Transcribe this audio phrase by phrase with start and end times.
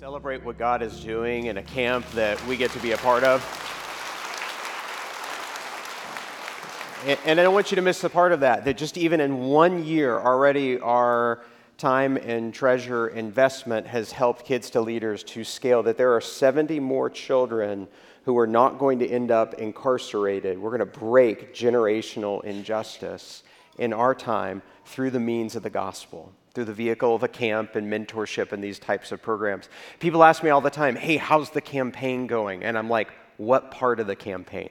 [0.00, 3.22] celebrate what God is doing in a camp that we get to be a part
[3.22, 3.40] of.
[7.24, 9.38] And, I don't want you to miss the part of that, that just even in
[9.38, 11.42] one year already our
[11.78, 16.80] time and treasure investment has helped kids to leaders to scale that there are 70
[16.80, 17.86] more children
[18.24, 20.58] who are not going to end up incarcerated.
[20.58, 23.44] We're going to break generational injustice
[23.78, 27.74] in our time through the means of the gospel through the vehicle of a camp
[27.74, 29.68] and mentorship and these types of programs.
[29.98, 32.62] People ask me all the time, hey, how's the campaign going?
[32.62, 34.70] And I'm like, what part of the campaign?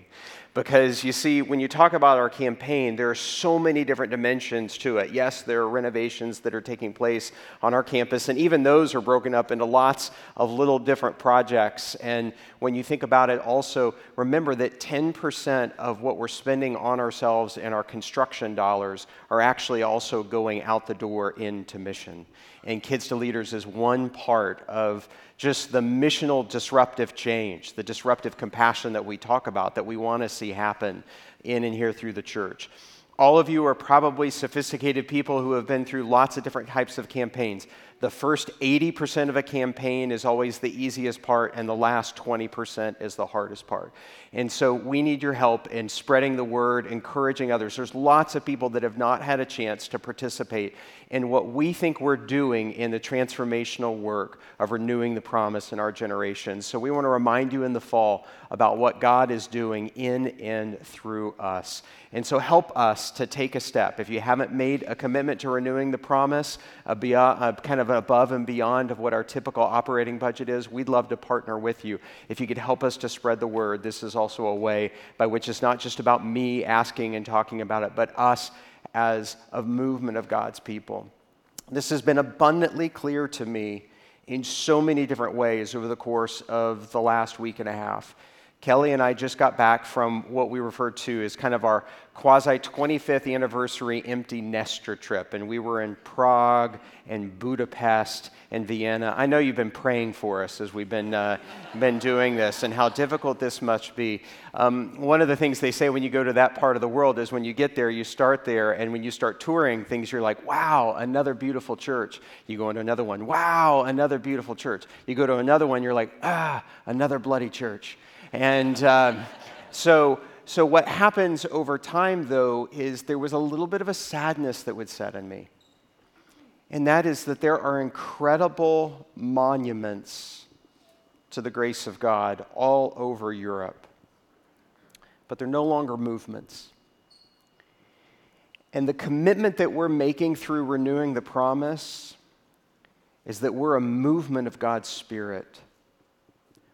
[0.54, 4.78] Because you see, when you talk about our campaign, there are so many different dimensions
[4.80, 5.12] to it.
[5.12, 7.32] Yes, there are renovations that are taking place
[7.64, 11.96] on our campus, and even those are broken up into lots of little different projects.
[11.96, 17.00] And when you think about it, also remember that 10% of what we're spending on
[17.00, 22.28] ourselves and our construction dollars are actually also going out the door into mission.
[22.64, 25.10] And Kids to Leaders is one part of
[25.44, 30.24] just the missional disruptive change, the disruptive compassion that we talk about, that we want
[30.24, 31.04] to see happen
[31.44, 32.70] in and here through the church.
[33.20, 36.98] All of you are probably sophisticated people who have been through lots of different types
[36.98, 37.68] of campaigns.
[38.04, 43.02] The first 80% of a campaign is always the easiest part, and the last 20%
[43.02, 43.94] is the hardest part.
[44.34, 47.78] And so we need your help in spreading the word, encouraging others.
[47.78, 50.76] There's lots of people that have not had a chance to participate
[51.12, 55.80] in what we think we're doing in the transformational work of renewing the promise in
[55.80, 56.62] our generation.
[56.62, 60.28] So we want to remind you in the fall about what God is doing in
[60.42, 61.84] and through us.
[62.12, 64.00] And so help us to take a step.
[64.00, 67.90] If you haven't made a commitment to renewing the promise, uh, beyond, uh, kind of
[67.94, 71.86] above and beyond of what our typical operating budget is, we'd love to partner with
[71.86, 72.00] you.
[72.30, 75.26] If you could help us to spread the word, this is also a way by
[75.26, 78.52] which it's not just about me asking and talking about it, but us
[78.94, 81.12] as a movement of God's people.
[81.72, 83.86] This has been abundantly clear to me
[84.28, 88.16] in so many different ways over the course of the last week and a half.
[88.64, 91.84] Kelly and I just got back from what we refer to as kind of our
[92.14, 95.34] quasi 25th anniversary empty nester trip.
[95.34, 96.80] And we were in Prague
[97.10, 99.14] and Budapest and Vienna.
[99.18, 101.40] I know you've been praying for us as we've been, uh,
[101.78, 104.22] been doing this and how difficult this must be.
[104.54, 106.88] Um, one of the things they say when you go to that part of the
[106.88, 110.10] world is when you get there, you start there, and when you start touring things,
[110.10, 112.22] you're like, wow, another beautiful church.
[112.48, 114.86] You go into another one, wow, another beautiful church.
[115.06, 117.98] You go to another one, you're like, ah, another bloody church.
[118.34, 119.26] And uh,
[119.70, 123.94] so, so, what happens over time, though, is there was a little bit of a
[123.94, 125.50] sadness that would set in me.
[126.72, 130.48] And that is that there are incredible monuments
[131.30, 133.86] to the grace of God all over Europe,
[135.28, 136.70] but they're no longer movements.
[138.74, 142.18] And the commitment that we're making through renewing the promise
[143.28, 145.60] is that we're a movement of God's Spirit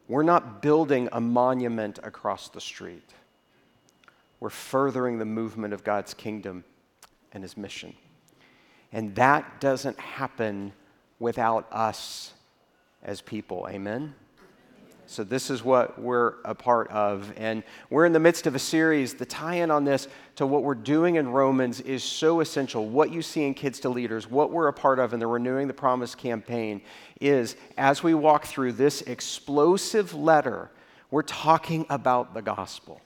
[0.09, 3.13] we're not building a monument across the street.
[4.39, 6.63] We're furthering the movement of God's kingdom
[7.31, 7.93] and his mission.
[8.91, 10.73] And that doesn't happen
[11.19, 12.33] without us
[13.03, 13.67] as people.
[13.69, 14.15] Amen?
[15.11, 17.33] So, this is what we're a part of.
[17.35, 19.15] And we're in the midst of a series.
[19.15, 22.87] The tie in on this to what we're doing in Romans is so essential.
[22.87, 25.67] What you see in Kids to Leaders, what we're a part of in the Renewing
[25.67, 26.81] the Promise campaign
[27.19, 30.69] is as we walk through this explosive letter,
[31.09, 33.01] we're talking about the gospel.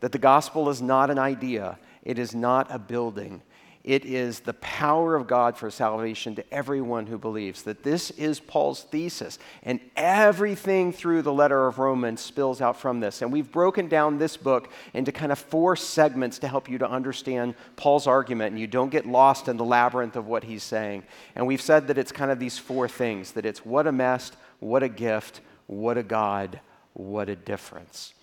[0.00, 3.42] That the gospel is not an idea, it is not a building,
[3.84, 7.64] it is the power of God for salvation to everyone who believes.
[7.64, 9.38] That this is Paul's thesis.
[9.62, 13.20] And everything through the letter of Romans spills out from this.
[13.20, 16.88] And we've broken down this book into kind of four segments to help you to
[16.88, 21.02] understand Paul's argument and you don't get lost in the labyrinth of what he's saying.
[21.36, 24.32] And we've said that it's kind of these four things that it's what a mess,
[24.60, 26.58] what a gift, what a God,
[26.94, 28.14] what a difference.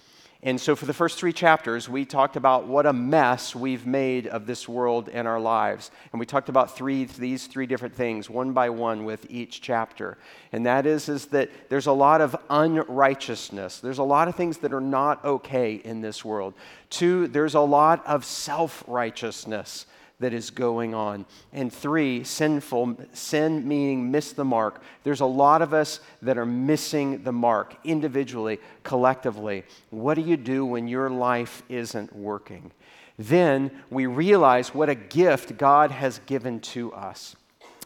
[0.44, 4.26] And so, for the first three chapters, we talked about what a mess we've made
[4.26, 5.92] of this world and our lives.
[6.12, 10.18] And we talked about three, these three different things, one by one, with each chapter.
[10.52, 13.82] And that is, is that there's a lot of unrighteousness.
[13.82, 16.56] There's a lot of things that are not okay in this world.
[16.90, 19.86] Two, there's a lot of self righteousness
[20.22, 21.26] that is going on.
[21.54, 24.82] And three, sinful, sin meaning miss the mark.
[25.04, 29.64] There's a lot of us that are missing the mark individually, collectively.
[29.90, 32.72] What do you do when your life isn't working?
[33.20, 37.36] Then we realize what a gift God has given to us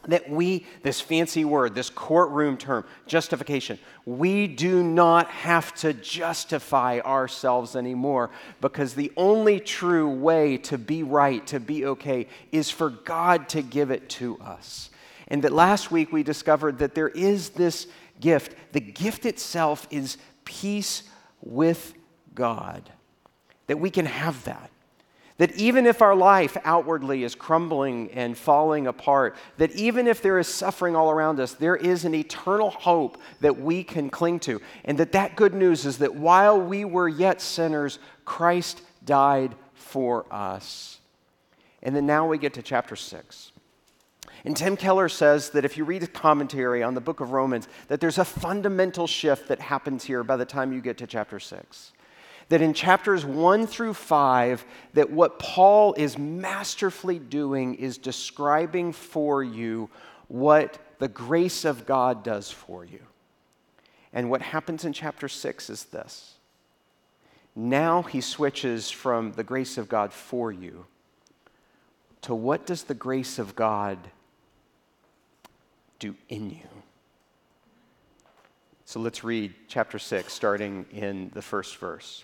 [0.07, 6.99] that we, this fancy word, this courtroom term, justification, we do not have to justify
[6.99, 8.29] ourselves anymore
[8.61, 13.61] because the only true way to be right, to be okay, is for God to
[13.61, 14.89] give it to us.
[15.27, 17.87] And that last week we discovered that there is this
[18.19, 18.55] gift.
[18.73, 21.03] The gift itself is peace
[21.41, 21.93] with
[22.33, 22.89] God,
[23.67, 24.69] that we can have that.
[25.37, 30.39] That even if our life outwardly is crumbling and falling apart, that even if there
[30.39, 34.61] is suffering all around us, there is an eternal hope that we can cling to.
[34.85, 40.25] And that that good news is that while we were yet sinners, Christ died for
[40.31, 40.99] us.
[41.83, 43.51] And then now we get to chapter 6.
[44.45, 47.67] And Tim Keller says that if you read a commentary on the book of Romans,
[47.89, 51.39] that there's a fundamental shift that happens here by the time you get to chapter
[51.39, 51.91] 6
[52.49, 59.43] that in chapters 1 through 5 that what Paul is masterfully doing is describing for
[59.43, 59.89] you
[60.27, 63.01] what the grace of God does for you.
[64.13, 66.35] And what happens in chapter 6 is this.
[67.55, 70.85] Now he switches from the grace of God for you
[72.21, 73.97] to what does the grace of God
[75.99, 76.67] do in you?
[78.85, 82.23] So let's read chapter 6, starting in the first verse.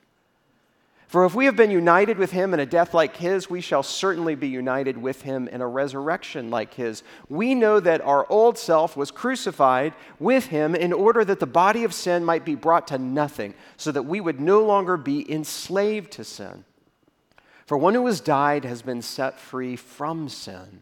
[1.11, 3.83] For if we have been united with him in a death like his, we shall
[3.83, 7.03] certainly be united with him in a resurrection like his.
[7.27, 11.83] We know that our old self was crucified with him in order that the body
[11.83, 16.11] of sin might be brought to nothing, so that we would no longer be enslaved
[16.11, 16.63] to sin.
[17.65, 20.81] For one who has died has been set free from sin.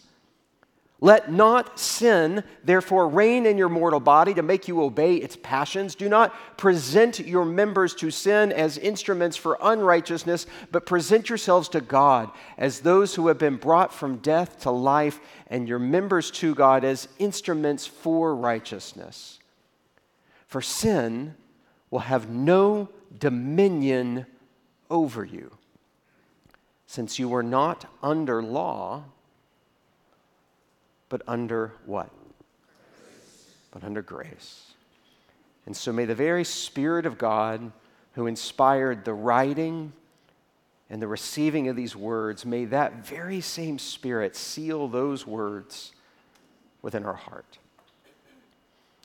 [1.03, 5.95] Let not sin, therefore, reign in your mortal body to make you obey its passions.
[5.95, 11.81] Do not present your members to sin as instruments for unrighteousness, but present yourselves to
[11.81, 16.53] God as those who have been brought from death to life, and your members to
[16.53, 19.39] God as instruments for righteousness.
[20.45, 21.33] For sin
[21.89, 24.27] will have no dominion
[24.91, 25.57] over you,
[26.85, 29.05] since you are not under law
[31.11, 32.09] but under what?
[33.71, 34.71] But under grace.
[35.65, 37.73] And so may the very Spirit of God
[38.13, 39.91] who inspired the writing
[40.89, 45.91] and the receiving of these words, may that very same Spirit seal those words
[46.81, 47.57] within our heart.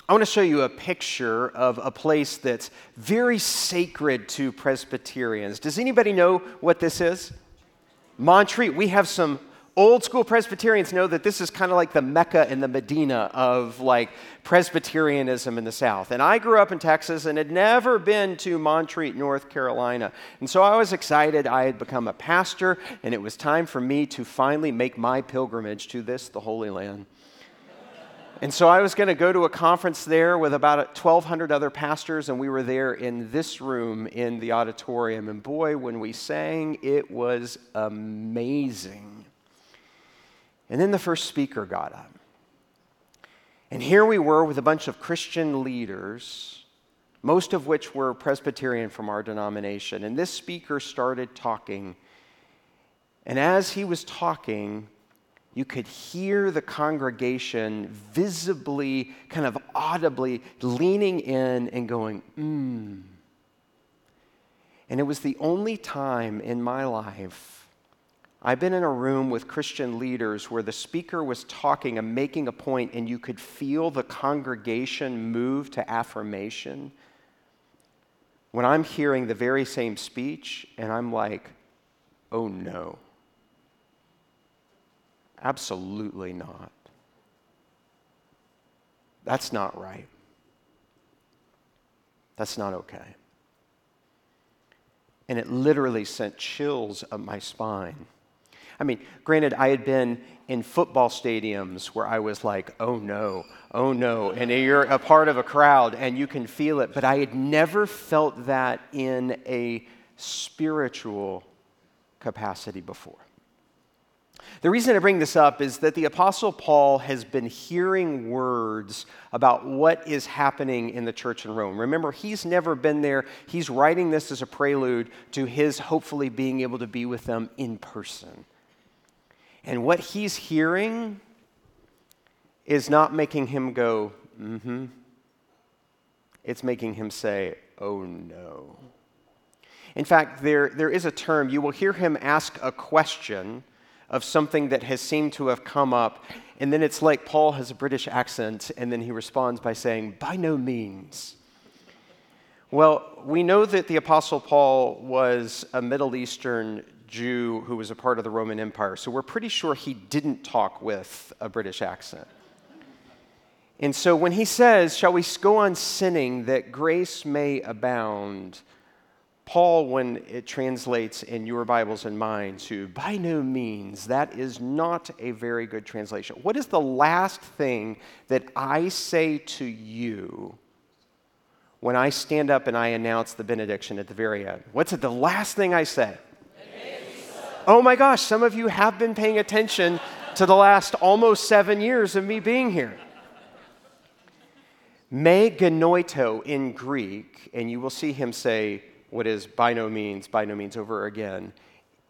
[0.08, 5.58] I want to show you a picture of a place that's very sacred to Presbyterians.
[5.58, 7.32] Does anybody know what this is?
[8.16, 8.76] Montreat.
[8.76, 9.40] We have some
[9.76, 13.30] old school Presbyterians know that this is kind of like the Mecca and the Medina
[13.34, 14.08] of like
[14.42, 16.10] Presbyterianism in the South.
[16.10, 20.12] And I grew up in Texas and had never been to Montreat, North Carolina.
[20.40, 21.46] And so I was excited.
[21.46, 25.20] I had become a pastor, and it was time for me to finally make my
[25.20, 27.04] pilgrimage to this, the Holy Land.
[28.42, 31.70] And so I was going to go to a conference there with about 1,200 other
[31.70, 35.28] pastors, and we were there in this room in the auditorium.
[35.28, 39.15] And boy, when we sang, it was amazing.
[40.68, 42.12] And then the first speaker got up.
[43.70, 46.64] And here we were with a bunch of Christian leaders,
[47.22, 50.04] most of which were Presbyterian from our denomination.
[50.04, 51.96] And this speaker started talking.
[53.24, 54.88] And as he was talking,
[55.54, 63.02] you could hear the congregation visibly, kind of audibly leaning in and going, mmm.
[64.88, 67.65] And it was the only time in my life
[68.42, 72.48] I've been in a room with Christian leaders where the speaker was talking and making
[72.48, 76.92] a point, and you could feel the congregation move to affirmation.
[78.52, 81.50] When I'm hearing the very same speech, and I'm like,
[82.30, 82.98] oh no,
[85.42, 86.70] absolutely not.
[89.24, 90.06] That's not right.
[92.36, 93.16] That's not okay.
[95.28, 98.06] And it literally sent chills up my spine.
[98.78, 103.44] I mean, granted, I had been in football stadiums where I was like, oh no,
[103.72, 104.30] oh no.
[104.30, 107.34] And you're a part of a crowd and you can feel it, but I had
[107.34, 111.42] never felt that in a spiritual
[112.20, 113.18] capacity before.
[114.62, 119.06] The reason I bring this up is that the Apostle Paul has been hearing words
[119.32, 121.78] about what is happening in the church in Rome.
[121.78, 123.24] Remember, he's never been there.
[123.46, 127.50] He's writing this as a prelude to his hopefully being able to be with them
[127.56, 128.44] in person.
[129.66, 131.20] And what he's hearing
[132.64, 134.84] is not making him go, mm hmm.
[136.44, 138.76] It's making him say, oh no.
[139.96, 143.64] In fact, there, there is a term, you will hear him ask a question
[144.08, 146.24] of something that has seemed to have come up.
[146.60, 150.16] And then it's like Paul has a British accent, and then he responds by saying,
[150.20, 151.34] By no means.
[152.70, 156.84] Well, we know that the Apostle Paul was a Middle Eastern
[157.16, 160.44] Jew who was a part of the Roman Empire, so we're pretty sure he didn't
[160.44, 162.28] talk with a British accent.
[163.80, 168.60] And so when he says, Shall we go on sinning that grace may abound?
[169.46, 174.60] Paul, when it translates in your Bibles and mine to by no means, that is
[174.60, 176.36] not a very good translation.
[176.42, 180.58] What is the last thing that I say to you
[181.78, 184.64] when I stand up and I announce the benediction at the very end?
[184.72, 186.18] What's it, the last thing I say?
[187.68, 189.98] Oh my gosh, some of you have been paying attention
[190.36, 192.96] to the last almost seven years of me being here.
[195.10, 200.28] Me genoito in Greek, and you will see him say, what is by no means,
[200.28, 201.52] by no means over again,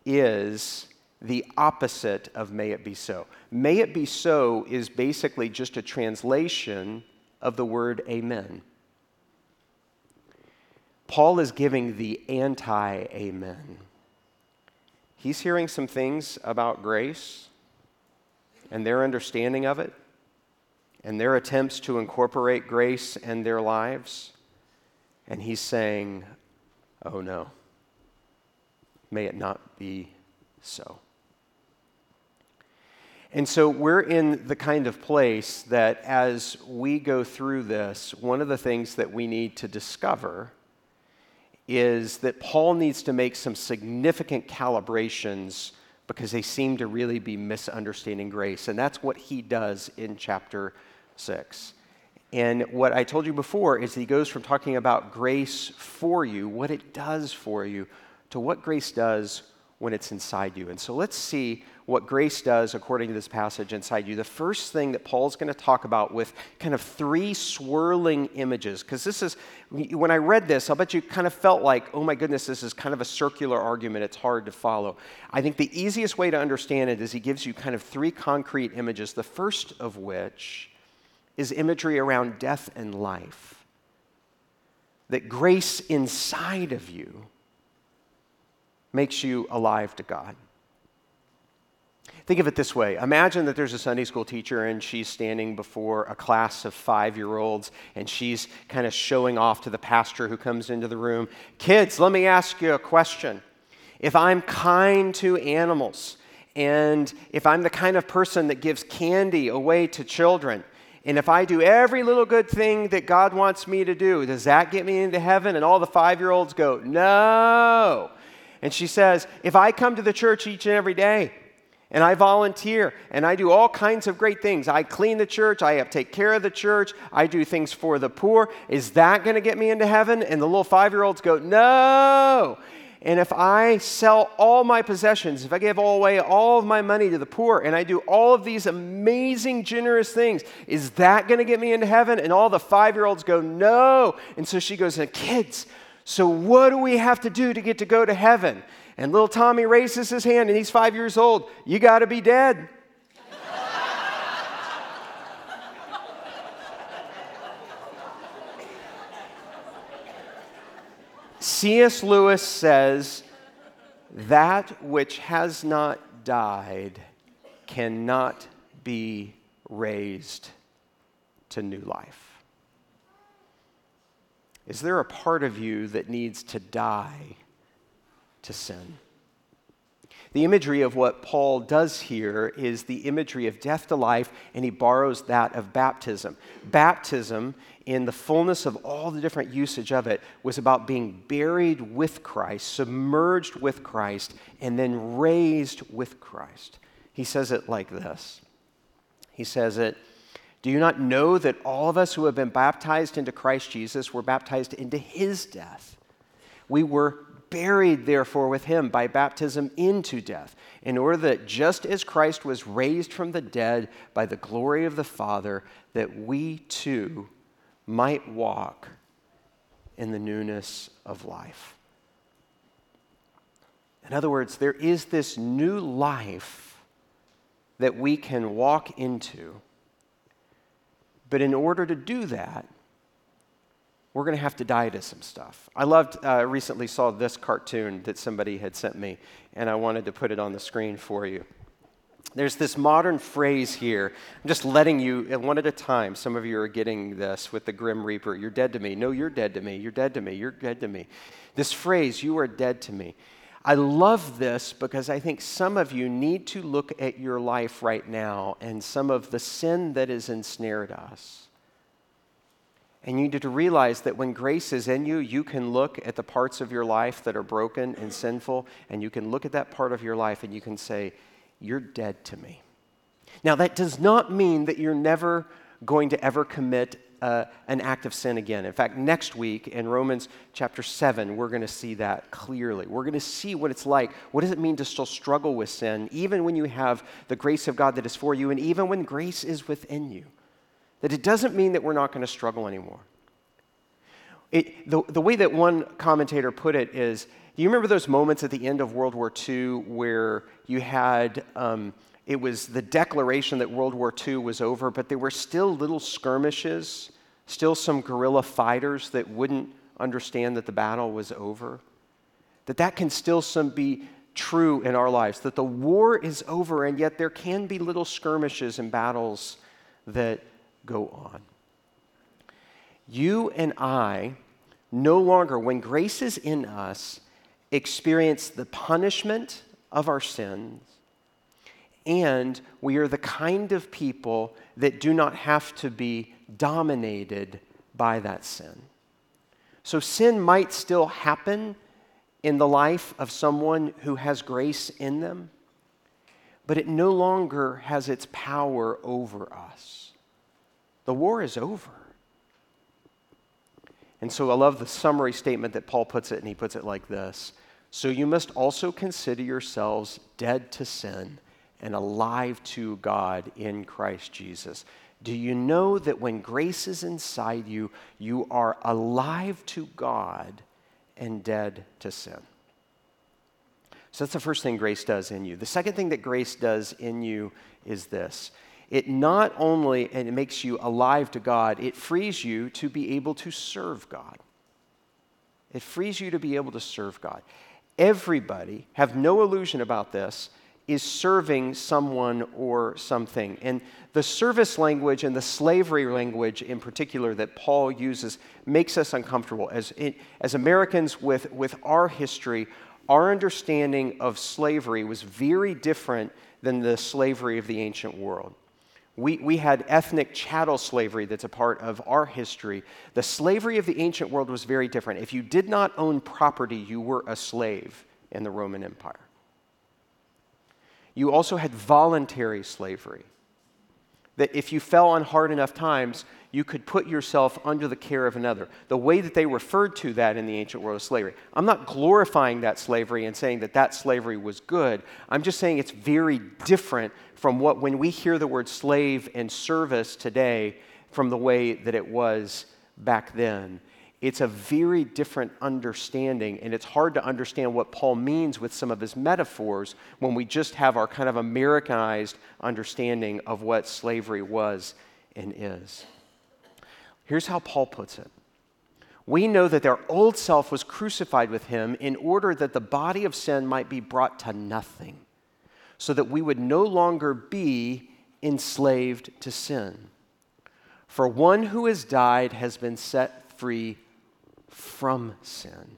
[0.05, 0.89] is
[1.23, 3.27] the opposite of may it be so.
[3.51, 7.03] May it be so is basically just a translation
[7.41, 8.61] of the word amen.
[11.07, 13.79] Paul is giving the anti amen.
[15.17, 17.49] He's hearing some things about grace
[18.71, 19.93] and their understanding of it
[21.03, 24.33] and their attempts to incorporate grace in their lives.
[25.29, 26.25] And he's saying,
[27.05, 27.51] Oh no,
[29.11, 30.09] may it not be
[30.61, 30.99] so.
[33.33, 38.41] And so we're in the kind of place that as we go through this, one
[38.41, 40.53] of the things that we need to discover
[41.69, 45.73] is that Paul needs to make some significant calibrations
[46.07, 48.69] because they seem to really be misunderstanding grace.
[48.69, 50.73] And that's what he does in chapter
[51.17, 51.75] 6.
[52.33, 56.49] And what I told you before is he goes from talking about grace for you,
[56.49, 57.87] what it does for you,
[58.31, 59.43] to what grace does
[59.79, 60.71] when it's inside you.
[60.71, 64.17] And so let's see what grace does according to this passage inside you.
[64.17, 68.83] The first thing that Paul's going to talk about with kind of three swirling images,
[68.83, 69.37] because this is,
[69.71, 72.63] when I read this, I'll bet you kind of felt like, oh my goodness, this
[72.63, 74.05] is kind of a circular argument.
[74.05, 74.97] It's hard to follow.
[75.31, 78.11] I think the easiest way to understand it is he gives you kind of three
[78.11, 80.71] concrete images, the first of which
[81.37, 83.67] is imagery around death and life.
[85.11, 87.27] That grace inside of you
[88.97, 90.35] makes you alive to God.
[92.27, 95.55] Think of it this way Imagine that there's a Sunday school teacher and she's standing
[95.55, 99.79] before a class of five year olds and she's kind of showing off to the
[99.79, 103.43] pastor who comes into the room Kids, let me ask you a question.
[104.01, 106.19] If I'm kind to animals,
[106.55, 110.65] and if I'm the kind of person that gives candy away to children,
[111.07, 114.45] and if I do every little good thing that God wants me to do, does
[114.45, 115.55] that get me into heaven?
[115.55, 118.11] And all the five year olds go, No.
[118.63, 121.33] And she says, If I come to the church each and every day,
[121.91, 124.67] and I volunteer and I do all kinds of great things.
[124.67, 128.11] I clean the church, I take care of the church, I do things for the
[128.11, 128.51] poor.
[128.69, 130.23] Is that going to get me into heaven?
[130.23, 132.59] And the little five year olds go, No.
[133.03, 136.83] And if I sell all my possessions, if I give all away all of my
[136.83, 141.29] money to the poor, and I do all of these amazing, generous things, is that
[141.29, 142.19] going to get me into heaven?
[142.19, 144.17] And all the five year olds go, No.
[144.37, 145.67] And so she goes, Kids,
[146.09, 148.63] so what do we have to do to get to go to heaven?
[148.97, 151.51] And little Tommy raises his hand, and he's five years old.
[151.65, 152.69] You got to be dead.
[161.41, 162.05] C.S.
[162.05, 163.25] Lewis says,
[164.13, 167.01] That which has not died
[167.67, 168.47] cannot
[168.85, 169.35] be
[169.69, 170.51] raised
[171.49, 172.36] to new life.
[174.67, 177.37] Is there a part of you that needs to die
[178.43, 178.99] to sin?
[180.33, 184.65] The imagery of what Paul does here is the imagery of death to life, and
[184.65, 186.37] he borrows that of baptism.
[186.65, 187.55] Baptism,
[187.87, 192.23] in the fullness of all the different usage of it, was about being buried with
[192.23, 196.81] Christ, submerged with Christ, and then raised with Christ.
[197.13, 198.43] He says it like this
[199.33, 199.97] He says it,
[200.63, 204.13] Do you not know that all of us who have been baptized into Christ Jesus
[204.13, 205.97] were baptized into his death?
[206.69, 207.19] We were
[207.51, 212.67] buried, therefore, with him by baptism into death, in order that just as Christ was
[212.67, 217.29] raised from the dead by the glory of the Father, that we too
[217.87, 218.89] might walk
[219.97, 221.77] in the newness of life.
[224.07, 226.83] In other words, there is this new life
[227.79, 229.61] that we can walk into.
[231.29, 232.67] But in order to do that,
[234.15, 235.69] we're going to have to die to some stuff.
[235.77, 239.19] I loved, uh, recently saw this cartoon that somebody had sent me,
[239.53, 241.45] and I wanted to put it on the screen for you.
[242.35, 244.13] There's this modern phrase here.
[244.43, 247.65] I'm just letting you, one at a time, some of you are getting this with
[247.65, 248.35] the Grim Reaper.
[248.35, 248.95] You're dead to me.
[248.95, 249.77] No, you're dead to me.
[249.77, 250.35] You're dead to me.
[250.35, 251.09] You're dead to me.
[251.55, 253.15] This phrase, you are dead to me.
[253.67, 257.83] I love this because I think some of you need to look at your life
[257.83, 261.49] right now and some of the sin that has ensnared us.
[263.03, 266.15] And you need to realize that when grace is in you, you can look at
[266.15, 269.53] the parts of your life that are broken and sinful, and you can look at
[269.53, 271.13] that part of your life and you can say,
[271.61, 272.63] You're dead to me.
[273.43, 275.47] Now, that does not mean that you're never
[275.85, 278.65] going to ever commit uh, an act of sin again.
[278.65, 282.87] In fact, next week in Romans chapter 7, we're going to see that clearly.
[282.87, 284.13] We're going to see what it's like.
[284.33, 287.69] What does it mean to still struggle with sin, even when you have the grace
[287.69, 290.25] of God that is for you, and even when grace is within you?
[291.01, 293.01] That it doesn't mean that we're not going to struggle anymore.
[294.53, 298.43] It, the, the way that one commentator put it is do you remember those moments
[298.43, 301.45] at the end of World War II where you had.
[301.55, 301.95] Um,
[302.27, 306.01] it was the declaration that World War II was over, but there were still little
[306.01, 307.13] skirmishes,
[307.47, 311.81] still some guerrilla fighters that wouldn't understand that the battle was over.
[312.67, 316.85] That that can still some be true in our lives, that the war is over,
[316.85, 319.57] and yet there can be little skirmishes and battles
[320.09, 320.41] that
[320.85, 321.41] go on.
[323.09, 324.35] You and I
[324.91, 327.21] no longer, when grace is in us,
[327.71, 330.96] experience the punishment of our sins
[332.07, 337.61] and we are the kind of people that do not have to be dominated
[337.97, 338.83] by that sin.
[339.83, 341.77] So, sin might still happen
[342.43, 345.51] in the life of someone who has grace in them,
[346.67, 350.13] but it no longer has its power over us.
[351.05, 351.91] The war is over.
[354.21, 356.85] And so I love the summary statement that Paul puts it, and he puts it
[356.85, 357.53] like this
[357.91, 361.39] So you must also consider yourselves dead to sin
[361.81, 364.85] and alive to God in Christ Jesus.
[365.23, 370.63] Do you know that when grace is inside you, you are alive to God
[371.17, 372.41] and dead to sin?
[374.13, 375.57] So that's the first thing grace does in you.
[375.57, 377.53] The second thing that grace does in you
[377.85, 378.51] is this
[378.89, 383.17] it not only and it makes you alive to God, it frees you to be
[383.17, 384.39] able to serve God.
[385.73, 387.43] It frees you to be able to serve God.
[387.99, 390.51] Everybody, have no illusion about this,
[390.89, 393.59] is serving someone or something.
[393.61, 393.81] And
[394.13, 399.69] the service language and the slavery language in particular that Paul uses makes us uncomfortable.
[399.73, 402.69] As, it, as Americans with, with our history,
[403.09, 408.55] our understanding of slavery was very different than the slavery of the ancient world.
[409.17, 412.85] We, we had ethnic chattel slavery that's a part of our history.
[413.15, 415.21] The slavery of the ancient world was very different.
[415.21, 419.26] If you did not own property, you were a slave in the Roman Empire
[421.17, 423.25] you also had voluntary slavery.
[424.37, 428.27] That if you fell on hard enough times, you could put yourself under the care
[428.27, 428.69] of another.
[428.89, 431.35] The way that they referred to that in the ancient world of slavery.
[431.55, 435.03] I'm not glorifying that slavery and saying that that slavery was good.
[435.31, 439.51] I'm just saying it's very different from what, when we hear the word slave and
[439.51, 440.77] service today,
[441.11, 442.67] from the way that it was
[442.99, 443.81] back then
[444.23, 448.91] it's a very different understanding, and it's hard to understand what Paul means with some
[448.91, 454.41] of his metaphors when we just have our kind of Americanized understanding of what slavery
[454.41, 454.95] was
[455.35, 456.07] and is.
[457.25, 458.31] Here's how Paul puts it
[459.27, 463.27] We know that their old self was crucified with him in order that the body
[463.27, 465.19] of sin might be brought to nothing,
[465.99, 468.09] so that we would no longer be
[468.43, 470.09] enslaved to sin.
[471.07, 473.99] For one who has died has been set free
[474.69, 475.97] from sin.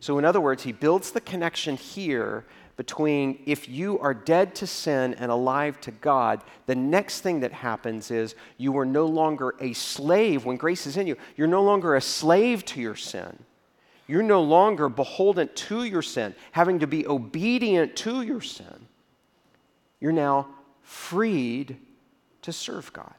[0.00, 2.44] So, in other words, he builds the connection here
[2.76, 7.52] between if you are dead to sin and alive to God, the next thing that
[7.52, 10.44] happens is you are no longer a slave.
[10.44, 13.44] When grace is in you, you're no longer a slave to your sin.
[14.08, 18.88] You're no longer beholden to your sin, having to be obedient to your sin.
[20.00, 20.48] You're now
[20.82, 21.76] freed
[22.42, 23.14] to serve God.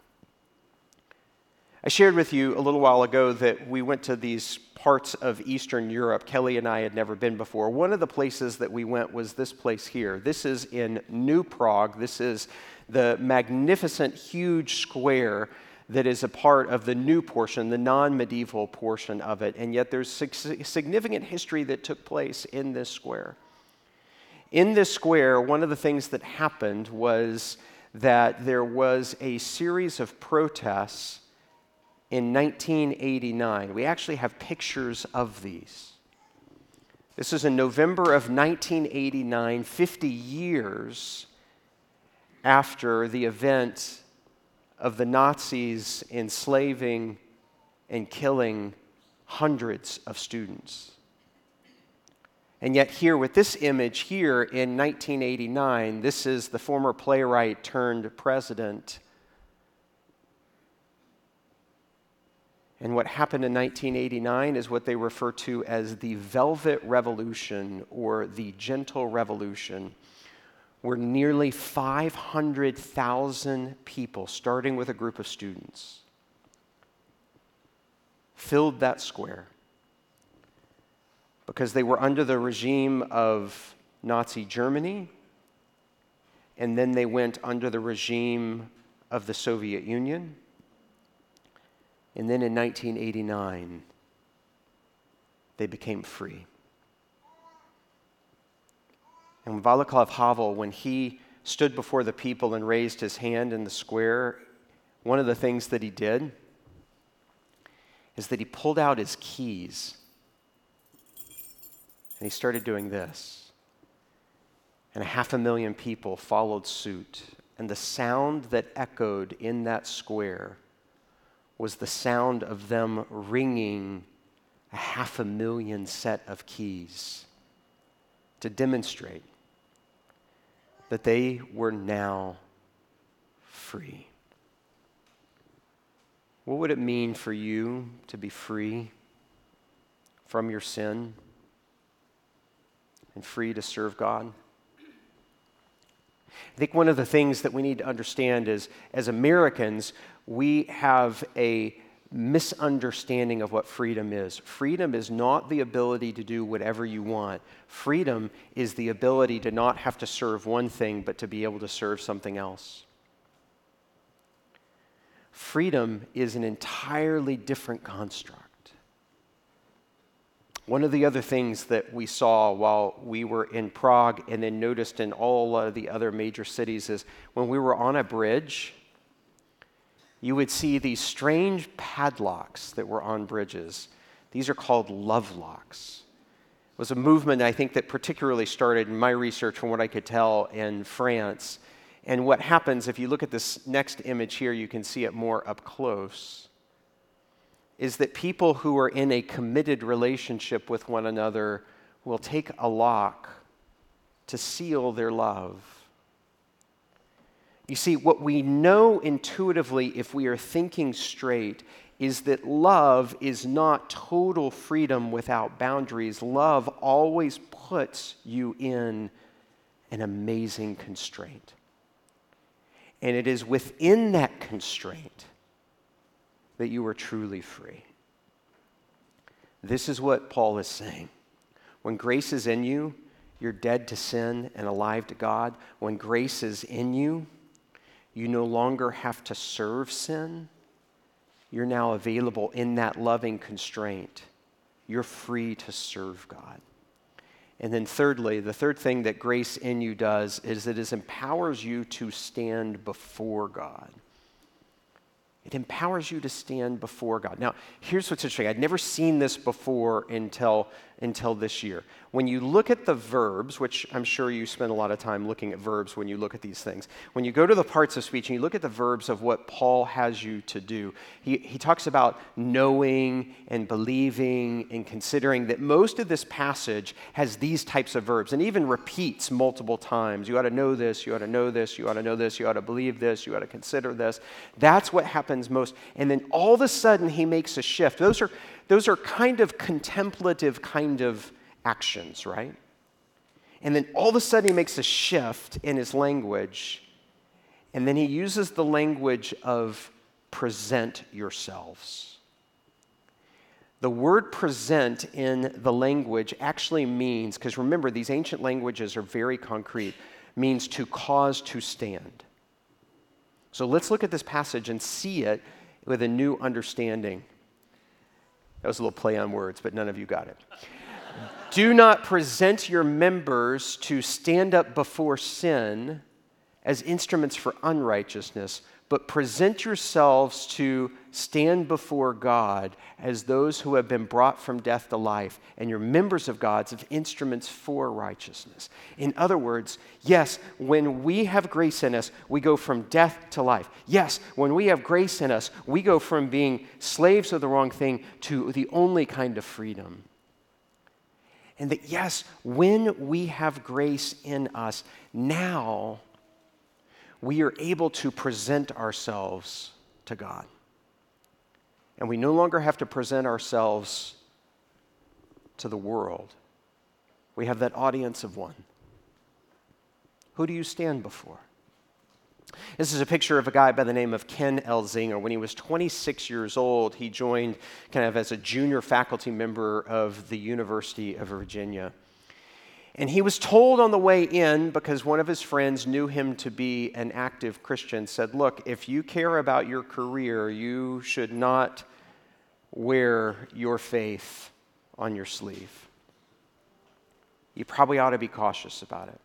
[1.86, 5.42] I shared with you a little while ago that we went to these parts of
[5.42, 6.26] Eastern Europe.
[6.26, 7.70] Kelly and I had never been before.
[7.70, 10.18] One of the places that we went was this place here.
[10.18, 12.00] This is in New Prague.
[12.00, 12.48] This is
[12.88, 15.50] the magnificent, huge square
[15.90, 19.54] that is a part of the new portion, the non medieval portion of it.
[19.58, 23.36] And yet there's significant history that took place in this square.
[24.54, 27.58] In this square, one of the things that happened was
[27.94, 31.20] that there was a series of protests
[32.14, 33.74] in 1989.
[33.74, 35.94] We actually have pictures of these.
[37.16, 41.26] This is in November of 1989, 50 years
[42.44, 44.04] after the event
[44.78, 47.18] of the Nazis enslaving
[47.90, 48.76] and killing
[49.26, 50.92] hundreds of students.
[52.62, 58.16] And yet, here with this image here in 1989, this is the former playwright turned
[58.16, 59.00] president
[62.84, 68.28] And what happened in 1989 is what they refer to as the Velvet Revolution or
[68.28, 69.96] the Gentle Revolution,
[70.82, 76.02] where nearly 500,000 people, starting with a group of students,
[78.36, 79.48] filled that square
[81.46, 85.08] because they were under the regime of Nazi Germany,
[86.58, 88.70] and then they went under the regime
[89.10, 90.36] of the Soviet Union
[92.16, 93.84] and then in 1989,
[95.58, 96.46] they became free.
[99.46, 103.70] And Václav Havel, when he stood before the people and raised his hand in the
[103.70, 104.40] square,
[105.04, 106.32] one of the things that he did
[108.16, 109.98] is that he pulled out his keys
[112.20, 113.52] and he started doing this.
[114.96, 117.24] And a half a million people followed suit.
[117.58, 120.58] And the sound that echoed in that square
[121.58, 124.04] was the sound of them ringing
[124.72, 127.26] a half a million set of keys
[128.40, 129.24] to demonstrate
[130.90, 132.38] that they were now
[133.42, 134.08] free.
[136.46, 138.92] What would it mean for you to be free
[140.26, 141.14] from your sin
[143.16, 144.34] and free to serve God?
[146.30, 149.94] I think one of the things that we need to understand is as Americans,
[150.26, 151.76] we have a
[152.12, 154.38] misunderstanding of what freedom is.
[154.38, 157.42] Freedom is not the ability to do whatever you want.
[157.68, 161.60] Freedom is the ability to not have to serve one thing, but to be able
[161.60, 162.86] to serve something else.
[165.32, 168.72] Freedom is an entirely different construct.
[170.68, 174.60] One of the other things that we saw while we were in Prague and then
[174.60, 178.74] noticed in all of the other major cities is when we were on a bridge,
[180.24, 183.90] you would see these strange padlocks that were on bridges.
[184.32, 186.04] These are called love locks.
[186.72, 189.88] It was a movement, I think, that particularly started in my research, from what I
[189.88, 191.60] could tell, in France.
[192.06, 195.14] And what happens, if you look at this next image here, you can see it
[195.14, 196.48] more up close,
[197.78, 201.66] is that people who are in a committed relationship with one another
[202.06, 203.30] will take a lock
[204.28, 205.83] to seal their love.
[207.68, 211.64] You see, what we know intuitively, if we are thinking straight,
[211.98, 216.22] is that love is not total freedom without boundaries.
[216.22, 219.10] Love always puts you in
[219.92, 221.54] an amazing constraint.
[223.02, 225.26] And it is within that constraint
[226.58, 227.84] that you are truly free.
[229.64, 231.10] This is what Paul is saying.
[231.84, 232.94] When grace is in you,
[233.40, 235.56] you're dead to sin and alive to God.
[235.80, 237.28] When grace is in you,
[238.14, 240.50] you no longer have to serve sin.
[241.52, 244.24] You're now available in that loving constraint.
[244.88, 246.62] You're free to serve God.
[247.60, 251.86] And then, thirdly, the third thing that grace in you does is it empowers you
[251.86, 253.90] to stand before God.
[255.46, 257.38] It empowers you to stand before God.
[257.40, 258.48] Now, here's what's interesting.
[258.48, 260.68] I'd never seen this before until,
[261.04, 261.84] until this year.
[262.12, 265.28] When you look at the verbs, which I'm sure you spend a lot of time
[265.28, 267.98] looking at verbs when you look at these things, when you go to the parts
[267.98, 270.94] of speech and you look at the verbs of what Paul has you to do,
[271.22, 277.36] he, he talks about knowing and believing and considering that most of this passage has
[277.38, 280.30] these types of verbs and even repeats multiple times.
[280.30, 282.40] You ought to know this, you ought to know this, you ought to know this,
[282.40, 284.22] you ought to believe this, you ought to consider this.
[284.58, 285.76] That's what happens most.
[285.96, 287.98] And then all of a sudden, he makes a shift.
[287.98, 288.30] Those are,
[288.68, 291.32] those are kind of contemplative kind of
[291.66, 292.56] actions, right?
[293.62, 296.84] And then all of a sudden, he makes a shift in his language.
[297.74, 299.92] And then he uses the language of
[300.32, 302.18] present yourselves.
[303.80, 309.38] The word present in the language actually means, because remember, these ancient languages are very
[309.38, 309.94] concrete,
[310.36, 312.24] means to cause to stand.
[313.52, 315.42] So let's look at this passage and see it
[315.86, 317.24] with a new understanding.
[318.64, 320.38] That was a little play on words, but none of you got it.
[321.52, 326.02] Do not present your members to stand up before sin
[326.64, 328.62] as instruments for unrighteousness,
[328.94, 334.90] but present yourselves to stand before God as those who have been brought from death
[334.90, 338.70] to life, and you're members of God's of instruments for righteousness.
[339.00, 343.42] In other words, yes, when we have grace in us, we go from death to
[343.42, 343.68] life.
[343.88, 347.72] Yes, when we have grace in us, we go from being slaves of the wrong
[347.72, 350.04] thing to the only kind of freedom.
[351.58, 356.00] And that, yes, when we have grace in us, now
[357.24, 359.72] we are able to present ourselves
[360.06, 360.46] to God.
[361.98, 364.16] And we no longer have to present ourselves
[365.58, 366.34] to the world.
[367.38, 368.56] We have that audience of one.
[370.34, 371.40] Who do you stand before?
[372.78, 375.20] This is a picture of a guy by the name of Ken Elzinga.
[375.20, 377.56] When he was 26 years old, he joined
[377.94, 381.94] kind of as a junior faculty member of the University of Virginia.
[382.96, 386.36] And he was told on the way in, because one of his friends knew him
[386.38, 391.34] to be an active Christian, said, Look, if you care about your career, you should
[391.34, 391.84] not
[392.72, 394.52] wear your faith
[394.98, 395.90] on your sleeve.
[397.56, 399.20] You probably ought to be cautious about it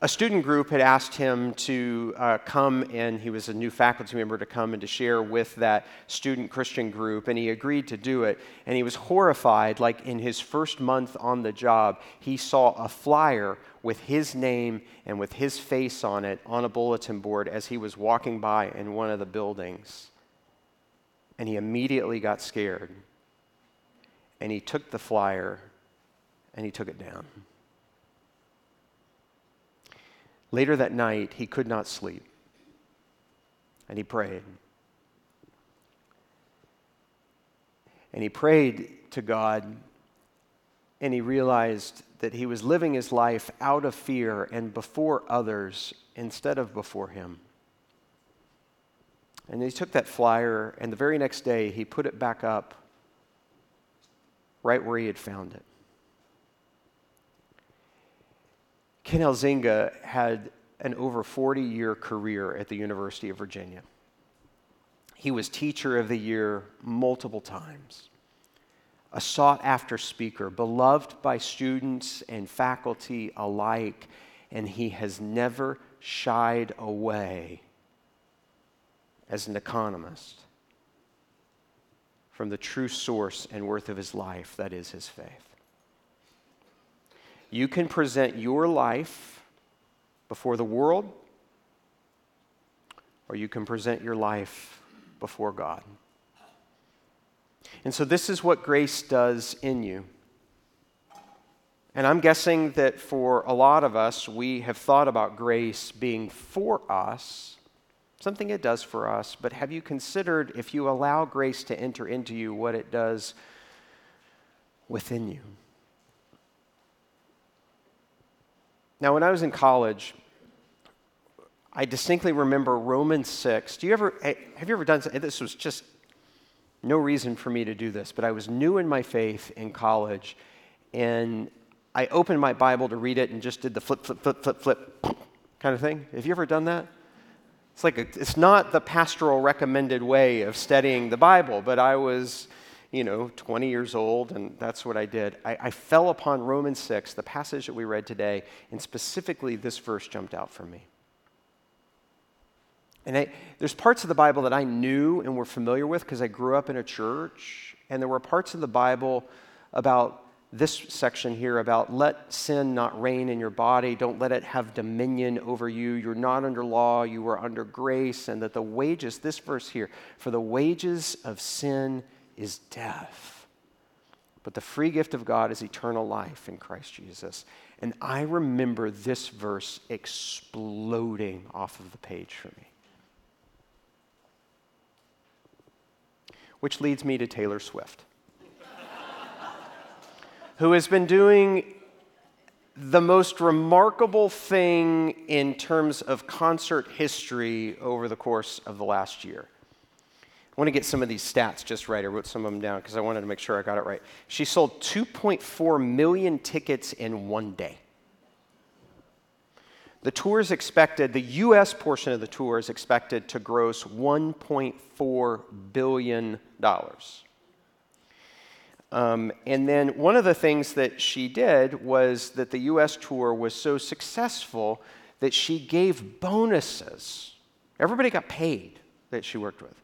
[0.00, 4.16] a student group had asked him to uh, come, and he was a new faculty
[4.16, 7.96] member to come and to share with that student Christian group, and he agreed to
[7.96, 8.38] do it.
[8.64, 12.88] And he was horrified, like in his first month on the job, he saw a
[12.88, 17.66] flyer with his name and with his face on it on a bulletin board as
[17.66, 20.10] he was walking by in one of the buildings.
[21.40, 22.90] And he immediately got scared.
[24.40, 25.58] And he took the flyer
[26.54, 27.26] and he took it down.
[30.50, 32.24] Later that night, he could not sleep,
[33.88, 34.42] and he prayed.
[38.12, 39.76] And he prayed to God,
[41.00, 45.92] and he realized that he was living his life out of fear and before others
[46.16, 47.38] instead of before him.
[49.50, 52.74] And he took that flyer, and the very next day, he put it back up
[54.62, 55.62] right where he had found it.
[59.08, 63.80] Ken Elzinga had an over 40 year career at the University of Virginia.
[65.14, 68.10] He was Teacher of the Year multiple times,
[69.10, 74.08] a sought after speaker, beloved by students and faculty alike,
[74.50, 77.62] and he has never shied away
[79.30, 80.42] as an economist
[82.30, 85.57] from the true source and worth of his life, that is his faith.
[87.50, 89.42] You can present your life
[90.28, 91.10] before the world,
[93.28, 94.82] or you can present your life
[95.20, 95.82] before God.
[97.84, 100.04] And so, this is what grace does in you.
[101.94, 106.28] And I'm guessing that for a lot of us, we have thought about grace being
[106.28, 107.56] for us,
[108.20, 112.06] something it does for us, but have you considered if you allow grace to enter
[112.06, 113.34] into you, what it does
[114.88, 115.40] within you?
[119.00, 120.14] Now, when I was in college,
[121.72, 123.76] I distinctly remember Romans 6.
[123.76, 125.40] Do you ever, eh, have you ever done eh, this?
[125.40, 125.84] was just
[126.82, 129.72] no reason for me to do this, but I was new in my faith in
[129.72, 130.36] college,
[130.92, 131.48] and
[131.94, 134.62] I opened my Bible to read it and just did the flip, flip, flip, flip,
[134.62, 135.02] flip
[135.60, 136.06] kind of thing.
[136.12, 136.86] Have you ever done that?
[137.74, 141.94] It's like, a, it's not the pastoral recommended way of studying the Bible, but I
[141.94, 142.48] was
[142.90, 145.36] you know, 20 years old, and that's what I did.
[145.44, 149.76] I, I, fell upon Romans 6, the passage that we read today, and specifically this
[149.76, 150.86] verse jumped out for me.
[153.04, 156.22] And I, there's parts of the Bible that I knew and were familiar with because
[156.22, 159.24] I grew up in a church, and there were parts of the Bible
[159.74, 164.42] about this section here about let sin not reign in your body, don't let it
[164.44, 165.92] have dominion over you.
[165.92, 169.90] You're not under law, you are under grace, and that the wages, this verse here,
[170.16, 172.02] for the wages of sin
[172.38, 173.46] is death.
[174.44, 177.44] But the free gift of God is eternal life in Christ Jesus.
[177.80, 182.68] And I remember this verse exploding off of the page for me.
[186.60, 188.04] Which leads me to Taylor Swift,
[190.56, 191.74] who has been doing
[192.74, 199.24] the most remarkable thing in terms of concert history over the course of the last
[199.24, 199.48] year.
[200.58, 202.04] I want to get some of these stats just right.
[202.04, 203.86] I wrote some of them down because I wanted to make sure I got it
[203.86, 204.02] right.
[204.26, 207.78] She sold 2.4 million tickets in one day.
[210.02, 215.40] The tour is expected, the US portion of the tour is expected to gross $1.4
[215.72, 216.40] billion.
[218.90, 223.32] Um, and then one of the things that she did was that the US tour
[223.32, 224.82] was so successful
[225.20, 227.36] that she gave bonuses.
[227.78, 229.76] Everybody got paid that she worked with.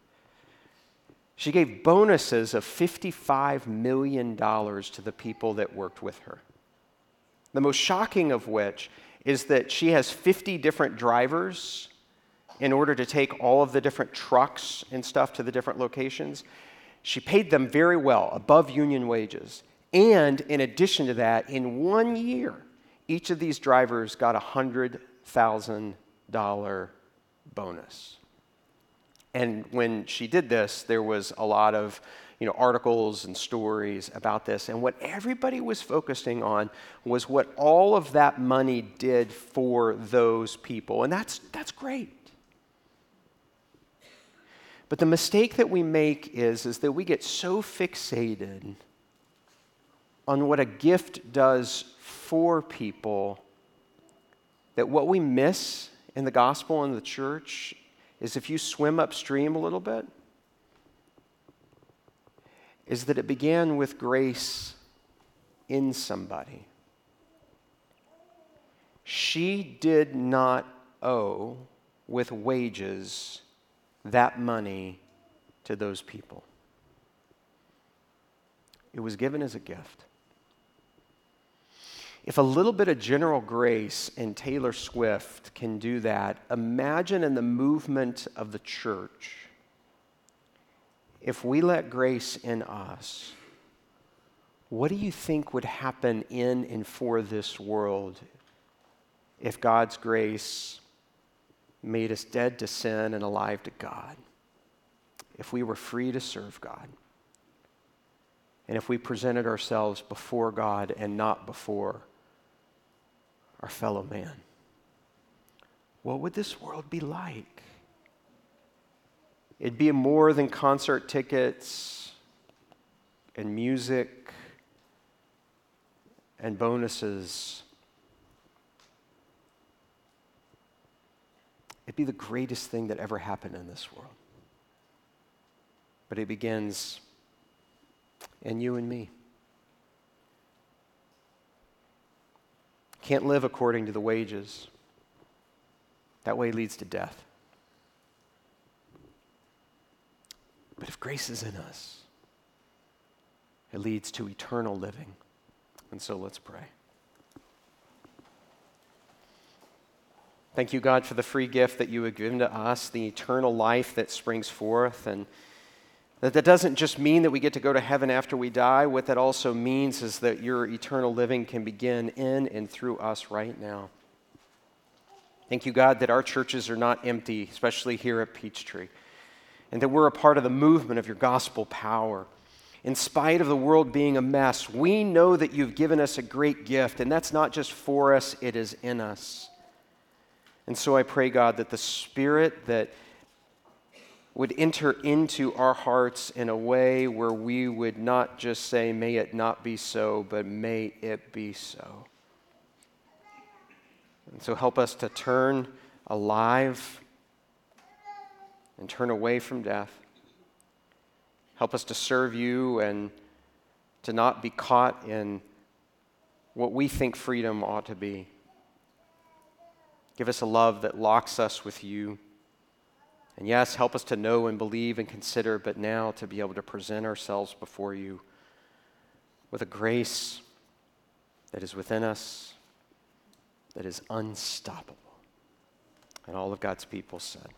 [1.37, 6.38] She gave bonuses of $55 million to the people that worked with her.
[7.53, 8.90] The most shocking of which
[9.25, 11.88] is that she has 50 different drivers
[12.61, 16.44] in order to take all of the different trucks and stuff to the different locations.
[17.03, 19.62] She paid them very well, above union wages.
[19.92, 22.55] And in addition to that, in one year,
[23.09, 26.88] each of these drivers got a $100,000
[27.55, 28.16] bonus.
[29.35, 32.01] And when she did this, there was a lot of
[32.38, 34.68] you know, articles and stories about this.
[34.68, 36.70] And what everybody was focusing on
[37.05, 41.05] was what all of that money did for those people.
[41.05, 42.12] And that's, that's great.
[44.88, 48.75] But the mistake that we make is, is that we get so fixated
[50.27, 53.42] on what a gift does for people
[54.77, 57.75] that what we miss in the gospel and the church
[58.20, 60.07] is if you swim upstream a little bit,
[62.87, 64.74] is that it began with grace
[65.68, 66.66] in somebody.
[69.05, 70.66] She did not
[71.03, 71.57] owe
[72.09, 73.42] with wages
[74.05, 74.98] that money
[75.64, 76.44] to those people.
[78.92, 80.05] It was given as a gift.
[82.24, 87.34] If a little bit of general grace in Taylor Swift can do that, imagine in
[87.34, 89.37] the movement of the church
[91.20, 93.32] if we let grace in us,
[94.68, 98.20] what do you think would happen in and for this world
[99.40, 100.80] if God's grace
[101.82, 104.16] made us dead to sin and alive to God?
[105.38, 106.88] If we were free to serve God?
[108.68, 112.02] And if we presented ourselves before God and not before
[113.64, 114.35] our fellow man?
[116.03, 117.62] What would this world be like?
[119.59, 122.12] It'd be more than concert tickets
[123.35, 124.35] and music
[126.38, 127.62] and bonuses.
[131.87, 134.12] It'd be the greatest thing that ever happened in this world.
[136.11, 137.00] But it begins
[138.42, 139.09] in you and me.
[143.05, 144.67] Can't live according to the wages.
[146.25, 147.23] That way leads to death.
[150.79, 151.99] But if grace is in us,
[153.75, 155.17] it leads to eternal living.
[155.90, 156.64] And so let's pray.
[160.55, 163.55] Thank you, God, for the free gift that you have given to us, the eternal
[163.55, 165.07] life that springs forth.
[165.07, 165.27] And
[166.20, 168.87] that that doesn't just mean that we get to go to heaven after we die.
[168.87, 173.31] What that also means is that your eternal living can begin in and through us
[173.31, 173.90] right now.
[175.48, 178.88] Thank you, God, that our churches are not empty, especially here at Peachtree
[179.74, 182.27] and that we're a part of the movement of your gospel power.
[182.85, 186.22] In spite of the world being a mess, we know that you've given us a
[186.22, 189.50] great gift, and that's not just for us, it is in us.
[190.68, 192.90] And so I pray, God, that the Spirit that
[194.35, 199.16] would enter into our hearts in a way where we would not just say, May
[199.16, 202.07] it not be so, but may it be so.
[204.33, 205.68] And so help us to turn
[206.09, 207.01] alive
[208.79, 209.92] and turn away from death.
[211.57, 213.11] Help us to serve you and
[214.03, 215.40] to not be caught in
[216.55, 218.27] what we think freedom ought to be.
[220.16, 222.18] Give us a love that locks us with you.
[223.37, 226.55] And yes, help us to know and believe and consider, but now to be able
[226.55, 228.20] to present ourselves before you
[229.51, 230.40] with a grace
[231.53, 232.55] that is within us,
[233.75, 234.97] that is unstoppable.
[236.27, 237.48] And all of God's people said,